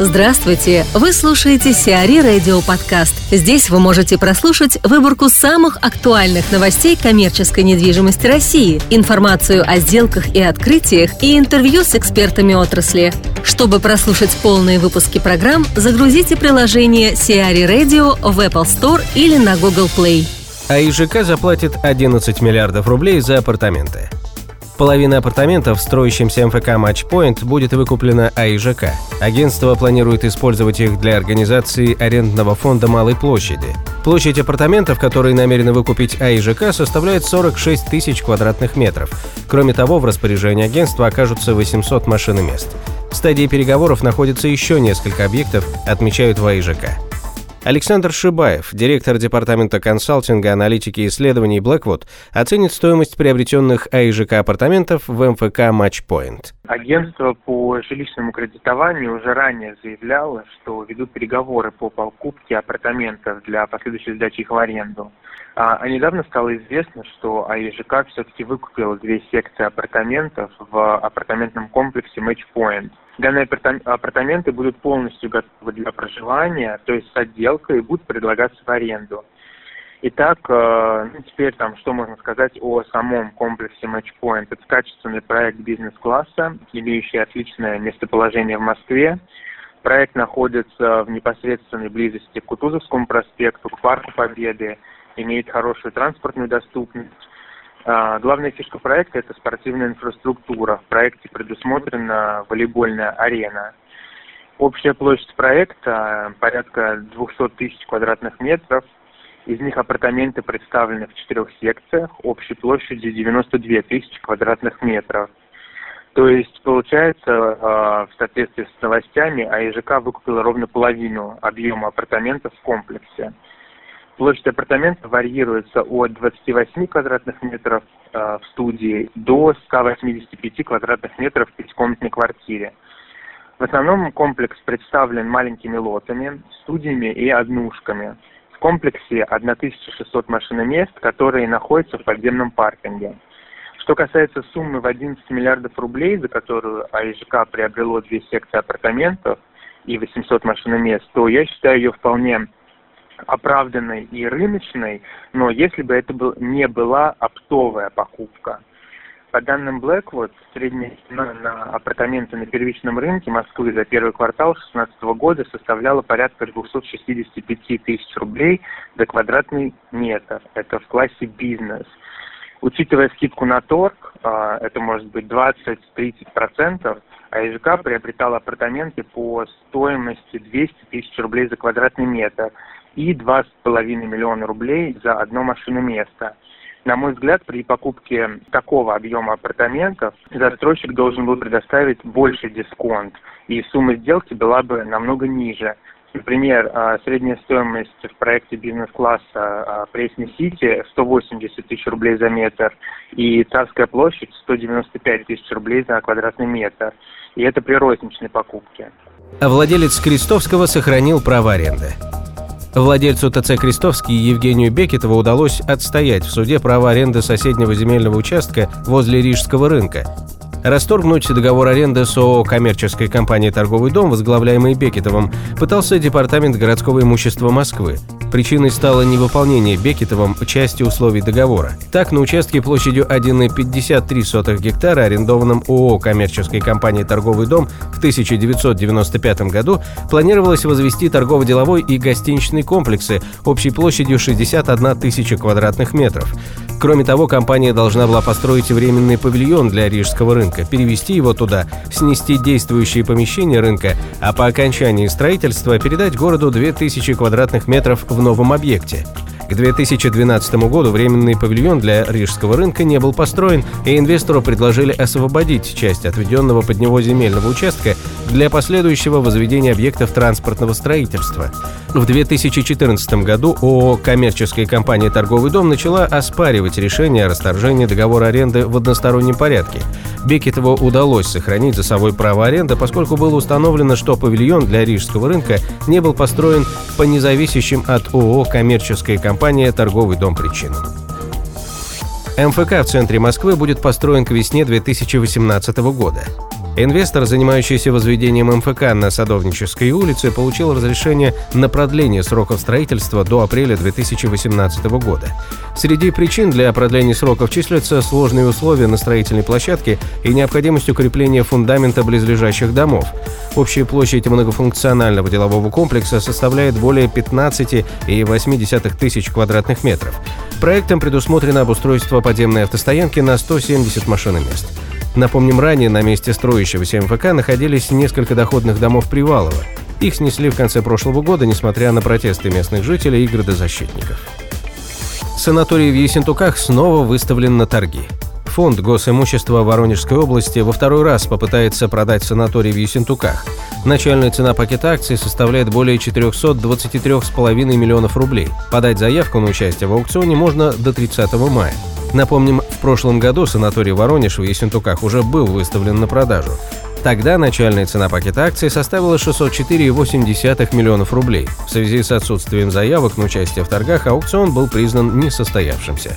Здравствуйте! 0.00 0.84
Вы 0.92 1.12
слушаете 1.12 1.72
Сиари 1.72 2.18
Радио 2.18 2.60
Подкаст. 2.62 3.14
Здесь 3.30 3.70
вы 3.70 3.78
можете 3.78 4.18
прослушать 4.18 4.76
выборку 4.82 5.28
самых 5.28 5.76
актуальных 5.82 6.50
новостей 6.50 6.98
коммерческой 7.00 7.62
недвижимости 7.62 8.26
России, 8.26 8.82
информацию 8.90 9.62
о 9.64 9.78
сделках 9.78 10.34
и 10.34 10.42
открытиях 10.42 11.22
и 11.22 11.38
интервью 11.38 11.84
с 11.84 11.94
экспертами 11.94 12.54
отрасли. 12.54 13.12
Чтобы 13.44 13.78
прослушать 13.78 14.36
полные 14.42 14.80
выпуски 14.80 15.20
программ, 15.20 15.64
загрузите 15.76 16.34
приложение 16.34 17.14
Сиари 17.14 17.62
Radio 17.62 18.18
в 18.20 18.40
Apple 18.40 18.64
Store 18.64 19.00
или 19.14 19.36
на 19.36 19.56
Google 19.56 19.88
Play. 19.96 20.26
А 20.66 20.80
ИЖК 20.80 21.22
заплатит 21.22 21.74
11 21.84 22.40
миллиардов 22.40 22.88
рублей 22.88 23.20
за 23.20 23.38
апартаменты. 23.38 24.10
Половина 24.76 25.18
апартаментов 25.18 25.78
в 25.78 25.80
строящемся 25.80 26.44
МФК 26.48 26.76
«Матчпоинт» 26.76 27.44
будет 27.44 27.72
выкуплена 27.72 28.32
АИЖК. 28.34 28.86
Агентство 29.20 29.76
планирует 29.76 30.24
использовать 30.24 30.80
их 30.80 30.98
для 30.98 31.16
организации 31.16 31.96
арендного 31.96 32.56
фонда 32.56 32.88
малой 32.88 33.14
площади. 33.14 33.68
Площадь 34.02 34.38
апартаментов, 34.38 34.98
которые 34.98 35.36
намерены 35.36 35.72
выкупить 35.72 36.20
АИЖК, 36.20 36.72
составляет 36.72 37.24
46 37.24 37.86
тысяч 37.86 38.22
квадратных 38.22 38.74
метров. 38.74 39.10
Кроме 39.46 39.74
того, 39.74 40.00
в 40.00 40.04
распоряжении 40.06 40.64
агентства 40.64 41.06
окажутся 41.06 41.54
800 41.54 42.08
машин 42.08 42.40
и 42.40 42.42
мест. 42.42 42.68
В 43.12 43.14
стадии 43.14 43.46
переговоров 43.46 44.02
находится 44.02 44.48
еще 44.48 44.80
несколько 44.80 45.24
объектов, 45.24 45.64
отмечают 45.86 46.40
в 46.40 46.46
АИЖК. 46.48 47.13
Александр 47.64 48.12
Шибаев, 48.12 48.74
директор 48.74 49.16
департамента 49.16 49.80
консалтинга, 49.80 50.52
аналитики 50.52 51.00
и 51.00 51.06
исследований 51.06 51.60
Blackwood, 51.60 52.02
оценит 52.34 52.72
стоимость 52.72 53.16
приобретенных 53.16 53.88
АИЖК 53.90 54.34
апартаментов 54.34 55.08
в 55.08 55.30
МФК 55.30 55.60
Matchpoint. 55.72 56.52
Агентство 56.66 57.32
по 57.32 57.80
жилищному 57.80 58.32
кредитованию 58.32 59.16
уже 59.16 59.32
ранее 59.32 59.76
заявляло, 59.82 60.44
что 60.60 60.82
ведут 60.82 61.12
переговоры 61.12 61.70
по 61.70 61.88
покупке 61.88 62.58
апартаментов 62.58 63.42
для 63.44 63.66
последующей 63.66 64.12
сдачи 64.12 64.42
их 64.42 64.50
в 64.50 64.56
аренду. 64.58 65.10
А, 65.56 65.76
а 65.76 65.88
недавно 65.88 66.22
стало 66.24 66.54
известно, 66.54 67.02
что 67.16 67.48
АИЖК 67.48 68.08
все-таки 68.08 68.44
выкупила 68.44 68.98
две 68.98 69.22
секции 69.30 69.64
апартаментов 69.64 70.50
в 70.58 70.96
апартаментном 70.98 71.68
комплексе 71.68 72.20
Matchpoint– 72.20 72.90
Данные 73.18 73.48
апартаменты 73.84 74.50
будут 74.50 74.76
полностью 74.78 75.30
готовы 75.30 75.72
для 75.72 75.92
проживания, 75.92 76.80
то 76.84 76.92
есть 76.92 77.10
с 77.12 77.16
отделкой, 77.16 77.78
и 77.78 77.82
будут 77.82 78.06
предлагаться 78.06 78.60
в 78.64 78.68
аренду. 78.68 79.24
Итак, 80.06 80.38
э, 80.48 81.08
ну, 81.14 81.22
теперь 81.22 81.54
там, 81.54 81.76
что 81.76 81.94
можно 81.94 82.16
сказать 82.16 82.58
о 82.60 82.82
самом 82.84 83.30
комплексе 83.30 83.86
Matchpoint. 83.86 84.48
Это 84.50 84.62
качественный 84.66 85.22
проект 85.22 85.58
бизнес-класса, 85.60 86.58
имеющий 86.74 87.18
отличное 87.18 87.78
местоположение 87.78 88.58
в 88.58 88.60
Москве. 88.60 89.18
Проект 89.82 90.14
находится 90.14 91.04
в 91.04 91.10
непосредственной 91.10 91.88
близости 91.88 92.40
к 92.40 92.44
Кутузовскому 92.44 93.06
проспекту, 93.06 93.70
к 93.70 93.80
Парку 93.80 94.12
Победы, 94.14 94.76
имеет 95.16 95.48
хорошую 95.48 95.92
транспортную 95.92 96.48
доступность, 96.48 97.10
главная 97.84 98.50
фишка 98.50 98.78
проекта– 98.78 99.18
это 99.20 99.34
спортивная 99.34 99.88
инфраструктура. 99.88 100.78
В 100.78 100.88
проекте 100.88 101.28
предусмотрена 101.28 102.46
волейбольная 102.48 103.10
арена. 103.10 103.74
Общая 104.58 104.94
площадь 104.94 105.34
проекта 105.34 106.32
порядка 106.40 106.96
200 107.16 107.56
тысяч 107.56 107.86
квадратных 107.86 108.40
метров. 108.40 108.84
Из 109.46 109.60
них 109.60 109.76
апартаменты 109.76 110.40
представлены 110.40 111.06
в 111.06 111.14
четырех 111.14 111.50
секциях, 111.60 112.10
общей 112.22 112.54
площадью 112.54 113.12
92 113.12 113.82
тысячи 113.82 114.20
квадратных 114.22 114.80
метров. 114.80 115.28
То 116.14 116.28
есть, 116.28 116.62
получается, 116.62 117.24
а, 117.26 118.06
в 118.06 118.14
соответствии 118.16 118.64
с 118.78 118.82
новостями, 118.82 119.42
АИЖК 119.44 120.00
выкупила 120.00 120.42
ровно 120.42 120.68
половину 120.68 121.36
объема 121.42 121.88
апартаментов 121.88 122.54
в 122.54 122.62
комплексе. 122.62 123.34
Площадь 124.16 124.46
апартамента 124.46 125.08
варьируется 125.08 125.82
от 125.82 126.12
28 126.12 126.86
квадратных 126.86 127.42
метров 127.42 127.82
э, 128.12 128.38
в 128.40 128.46
студии 128.52 129.10
до 129.16 129.54
185 129.66 130.64
квадратных 130.64 131.18
метров 131.18 131.50
в 131.50 131.52
пятикомнатной 131.54 132.10
квартире. 132.10 132.74
В 133.58 133.64
основном 133.64 134.12
комплекс 134.12 134.56
представлен 134.64 135.28
маленькими 135.28 135.76
лотами, 135.76 136.42
студиями 136.62 137.12
и 137.12 137.28
однушками. 137.28 138.16
В 138.52 138.58
комплексе 138.60 139.24
1600 139.24 140.28
машиномест, 140.28 140.92
которые 141.00 141.48
находятся 141.48 141.98
в 141.98 142.04
подземном 142.04 142.52
паркинге. 142.52 143.16
Что 143.78 143.96
касается 143.96 144.42
суммы 144.52 144.80
в 144.80 144.86
11 144.86 145.28
миллиардов 145.30 145.76
рублей, 145.76 146.18
за 146.18 146.28
которую 146.28 146.86
АИЖК 146.94 147.48
приобрело 147.50 148.00
две 148.00 148.20
секции 148.30 148.58
апартаментов 148.58 149.40
и 149.86 149.98
800 149.98 150.44
машиномест, 150.44 151.04
то 151.14 151.26
я 151.26 151.44
считаю 151.46 151.78
ее 151.78 151.92
вполне 151.92 152.46
оправданной 153.26 154.04
и 154.04 154.26
рыночной, 154.26 155.02
но 155.32 155.50
если 155.50 155.82
бы 155.82 155.94
это 155.94 156.12
был, 156.12 156.34
не 156.38 156.66
была 156.68 157.14
оптовая 157.18 157.90
покупка. 157.90 158.60
По 159.34 159.40
данным 159.40 159.80
Blackwood, 159.80 160.30
средняя 160.52 160.96
цена 161.08 161.34
на 161.34 161.64
апартаменты 161.64 162.36
на 162.36 162.46
первичном 162.46 163.00
рынке 163.00 163.32
Москвы 163.32 163.72
за 163.72 163.84
первый 163.84 164.12
квартал 164.12 164.54
2016 164.54 165.02
года 165.18 165.44
составляла 165.50 166.02
порядка 166.02 166.46
265 166.46 167.82
тысяч 167.82 168.16
рублей 168.16 168.60
за 168.96 169.06
квадратный 169.06 169.74
метр. 169.90 170.40
Это 170.54 170.78
в 170.78 170.86
классе 170.86 171.26
бизнес. 171.26 171.84
Учитывая 172.60 173.08
скидку 173.08 173.44
на 173.44 173.60
торг, 173.60 174.14
а, 174.22 174.56
это 174.58 174.78
может 174.78 175.08
быть 175.08 175.26
20-30%, 175.26 177.02
а 177.30 177.36
АИЖК 177.36 177.82
приобретал 177.82 178.36
апартаменты 178.36 179.02
по 179.02 179.44
стоимости 179.46 180.38
200 180.38 180.76
тысяч 180.90 181.18
рублей 181.18 181.48
за 181.48 181.56
квадратный 181.56 182.06
метр 182.06 182.52
и 182.96 183.12
2,5 183.12 183.84
миллиона 183.84 184.46
рублей 184.46 184.96
за 185.02 185.14
одно 185.14 185.42
машиноместо. 185.42 186.36
На 186.84 186.96
мой 186.96 187.14
взгляд, 187.14 187.42
при 187.46 187.62
покупке 187.62 188.40
такого 188.50 188.94
объема 188.94 189.34
апартаментов 189.34 190.14
застройщик 190.30 190.92
должен 190.92 191.24
был 191.24 191.36
предоставить 191.36 191.98
больший 192.04 192.50
дисконт, 192.50 193.14
и 193.48 193.62
сумма 193.70 193.94
сделки 193.94 194.34
была 194.34 194.62
бы 194.62 194.84
намного 194.84 195.26
ниже. 195.26 195.76
Например, 196.12 196.70
а, 196.72 196.98
средняя 197.04 197.36
стоимость 197.44 197.90
в 198.02 198.16
проекте 198.18 198.54
бизнес-класса 198.54 199.22
а, 199.34 199.86
Пресни-Сити 199.90 200.84
180 200.92 201.66
тысяч 201.66 201.84
рублей 201.86 202.16
за 202.18 202.28
метр 202.28 202.72
и 203.12 203.42
Царская 203.44 203.86
площадь 203.88 204.30
195 204.42 205.26
тысяч 205.26 205.50
рублей 205.50 205.84
за 205.88 206.00
квадратный 206.00 206.46
метр. 206.46 206.92
И 207.34 207.42
это 207.42 207.60
при 207.62 207.74
розничной 207.74 208.28
покупке. 208.28 208.92
А 209.40 209.48
владелец 209.48 209.98
Крестовского 209.98 210.66
сохранил 210.66 211.20
право 211.20 211.54
аренды. 211.54 211.94
Владельцу 212.74 213.30
ТЦ 213.30 213.56
«Крестовский» 213.56 214.16
Евгению 214.16 214.72
Бекетову 214.72 215.16
удалось 215.16 215.60
отстоять 215.60 216.24
в 216.24 216.30
суде 216.30 216.58
право 216.58 216.90
аренды 216.90 217.22
соседнего 217.22 217.72
земельного 217.72 218.16
участка 218.16 218.68
возле 218.86 219.22
Рижского 219.22 219.68
рынка. 219.68 220.04
Расторгнуть 220.64 221.28
договор 221.28 221.68
аренды 221.68 222.04
с 222.04 222.16
ООО 222.16 222.42
коммерческой 222.42 223.06
компании 223.06 223.50
«Торговый 223.50 223.92
дом», 223.92 224.10
возглавляемый 224.10 224.74
Бекетовым, 224.74 225.30
пытался 225.58 226.00
Департамент 226.00 226.56
городского 226.56 227.00
имущества 227.00 227.50
Москвы. 227.50 227.98
Причиной 228.34 228.72
стало 228.72 229.02
невыполнение 229.02 229.76
Бекетовым 229.76 230.34
части 230.44 230.82
условий 230.82 231.22
договора. 231.22 231.74
Так, 231.92 232.10
на 232.10 232.18
участке 232.18 232.60
площадью 232.60 233.06
1,53 233.06 234.58
гектара, 234.58 235.02
арендованном 235.02 235.62
ООО 235.68 236.00
коммерческой 236.00 236.58
компании 236.58 237.04
«Торговый 237.04 237.46
дом» 237.46 237.68
в 237.92 237.98
1995 237.98 239.42
году, 239.42 239.80
планировалось 240.10 240.64
возвести 240.64 241.08
торгово-деловой 241.08 241.82
и 241.82 241.96
гостиничный 241.96 242.64
комплексы 242.64 243.22
общей 243.44 243.70
площадью 243.70 244.18
61 244.18 244.98
тысяча 244.98 245.36
квадратных 245.36 245.94
метров. 245.94 246.34
Кроме 246.84 247.02
того, 247.02 247.26
компания 247.26 247.72
должна 247.72 248.06
была 248.06 248.20
построить 248.20 248.70
временный 248.70 249.16
павильон 249.16 249.70
для 249.70 249.88
рижского 249.88 250.34
рынка, 250.34 250.66
перевести 250.66 251.14
его 251.14 251.32
туда, 251.32 251.66
снести 251.90 252.36
действующие 252.36 253.06
помещения 253.06 253.58
рынка, 253.60 253.96
а 254.20 254.34
по 254.34 254.44
окончании 254.44 255.06
строительства 255.06 255.78
передать 255.78 256.14
городу 256.14 256.50
2000 256.50 257.14
квадратных 257.14 257.68
метров 257.68 258.04
в 258.06 258.20
новом 258.20 258.52
объекте. 258.52 259.06
К 259.48 259.54
2012 259.54 260.54
году 260.54 260.90
временный 260.90 261.36
павильон 261.36 261.78
для 261.78 262.04
рижского 262.04 262.56
рынка 262.56 262.82
не 262.82 262.98
был 262.98 263.12
построен, 263.12 263.62
и 263.84 263.98
инвестору 263.98 264.40
предложили 264.40 264.92
освободить 264.92 265.74
часть 265.74 266.06
отведенного 266.06 266.62
под 266.62 266.80
него 266.80 267.00
земельного 267.02 267.48
участка 267.48 267.94
для 268.30 268.48
последующего 268.48 269.20
возведения 269.20 269.72
объектов 269.72 270.12
транспортного 270.12 270.72
строительства. 270.72 271.50
В 271.88 272.06
2014 272.06 273.14
году 273.22 273.56
ООО 273.60 273.96
«Коммерческая 273.98 274.66
компания 274.66 275.10
«Торговый 275.10 275.50
дом» 275.50 275.68
начала 275.68 276.04
оспаривать 276.06 276.78
решение 276.78 277.26
о 277.26 277.28
расторжении 277.28 277.86
договора 277.86 278.26
аренды 278.26 278.66
в 278.66 278.76
одностороннем 278.76 279.34
порядке. 279.34 279.80
Бекетову 280.24 280.74
удалось 280.74 281.26
сохранить 281.26 281.74
за 281.74 281.82
собой 281.82 282.12
право 282.12 282.46
аренды, 282.46 282.76
поскольку 282.76 283.16
было 283.16 283.34
установлено, 283.34 283.94
что 283.94 284.16
павильон 284.16 284.66
для 284.66 284.84
рижского 284.84 285.28
рынка 285.28 285.58
не 285.86 286.00
был 286.00 286.14
построен 286.14 286.66
по 286.96 287.02
независящим 287.02 287.84
от 287.86 288.14
ООО 288.14 288.44
«Коммерческая 288.44 289.18
компания 289.18 289.70
«Торговый 289.72 290.16
дом» 290.16 290.34
причинам. 290.34 290.84
МФК 292.38 292.80
в 292.80 292.84
центре 292.84 293.18
Москвы 293.18 293.54
будет 293.54 293.80
построен 293.80 294.24
к 294.24 294.30
весне 294.30 294.64
2018 294.64 295.76
года. 295.78 296.24
Инвестор, 296.76 297.24
занимающийся 297.24 297.92
возведением 297.92 298.48
МФК 298.48 298.94
на 298.94 299.10
Садовнической 299.10 299.92
улице, 299.92 300.32
получил 300.32 300.74
разрешение 300.74 301.32
на 301.52 301.68
продление 301.68 302.24
сроков 302.24 302.58
строительства 302.60 303.22
до 303.22 303.42
апреля 303.42 303.76
2018 303.76 304.84
года. 304.86 305.28
Среди 305.76 306.10
причин 306.10 306.50
для 306.50 306.72
продления 306.72 307.14
сроков 307.14 307.50
числятся 307.50 308.02
сложные 308.02 308.48
условия 308.48 308.88
на 308.88 308.96
строительной 308.96 309.44
площадке 309.44 310.00
и 310.24 310.34
необходимость 310.34 310.88
укрепления 310.88 311.44
фундамента 311.44 312.02
близлежащих 312.02 312.74
домов. 312.74 313.06
Общая 313.54 313.84
площадь 313.84 314.26
многофункционального 314.26 315.30
делового 315.30 315.70
комплекса 315.70 316.18
составляет 316.18 316.74
более 316.74 317.06
15,8 317.06 318.98
тысяч 318.98 319.30
квадратных 319.30 319.84
метров. 319.84 320.20
Проектом 320.60 320.98
предусмотрено 320.98 321.60
обустройство 321.60 322.20
подземной 322.20 322.64
автостоянки 322.64 323.20
на 323.20 323.38
170 323.38 324.08
машиномест. 324.08 324.66
Напомним, 325.16 325.60
ранее 325.60 325.90
на 325.90 326.02
месте 326.02 326.32
строящегося 326.32 327.00
МФК 327.00 327.32
находились 327.32 327.90
несколько 327.90 328.34
доходных 328.34 328.80
домов 328.80 329.08
Привалова. 329.08 329.64
Их 330.00 330.16
снесли 330.16 330.50
в 330.50 330.56
конце 330.56 330.82
прошлого 330.82 331.22
года, 331.22 331.46
несмотря 331.46 331.92
на 331.92 332.02
протесты 332.02 332.50
местных 332.50 332.82
жителей 332.82 333.24
и 333.24 333.28
градозащитников. 333.28 334.20
Санаторий 335.38 335.90
в 335.90 335.94
Ессентуках 335.94 336.58
снова 336.58 337.04
выставлен 337.04 337.56
на 337.56 337.66
торги. 337.66 338.02
Фонд 338.46 338.80
госимущества 338.80 339.62
Воронежской 339.62 340.16
области 340.16 340.60
во 340.60 340.72
второй 340.72 341.02
раз 341.02 341.26
попытается 341.26 341.88
продать 341.88 342.22
санаторий 342.22 342.70
в 342.70 342.76
Ессентуках. 342.76 343.44
Начальная 343.84 344.30
цена 344.30 344.54
пакета 344.54 344.92
акций 344.92 345.16
составляет 345.16 345.70
более 345.70 345.96
423,5 345.96 347.54
миллионов 347.54 348.16
рублей. 348.16 348.48
Подать 348.70 348.98
заявку 348.98 349.40
на 349.40 349.50
участие 349.50 349.88
в 349.88 349.92
аукционе 349.92 350.36
можно 350.36 350.72
до 350.72 350.92
30 350.92 351.32
мая. 351.50 351.74
Напомним, 352.14 352.60
в 352.60 352.78
прошлом 352.78 353.18
году 353.18 353.44
санаторий 353.44 353.90
Воронеж 353.90 354.38
в 354.38 354.42
Ессентуках 354.44 355.02
уже 355.02 355.24
был 355.24 355.46
выставлен 355.46 355.96
на 355.96 356.06
продажу. 356.06 356.52
Тогда 357.02 357.38
начальная 357.38 357.86
цена 357.86 358.08
пакета 358.08 358.44
акций 358.44 358.70
составила 358.70 359.16
604,8 359.16 360.74
миллионов 360.74 361.12
рублей. 361.12 361.48
В 361.66 361.70
связи 361.70 362.04
с 362.04 362.12
отсутствием 362.12 362.70
заявок 362.70 363.18
на 363.18 363.24
участие 363.24 363.64
в 363.64 363.68
торгах 363.68 364.06
аукцион 364.06 364.54
был 364.54 364.68
признан 364.68 365.18
несостоявшимся. 365.18 366.16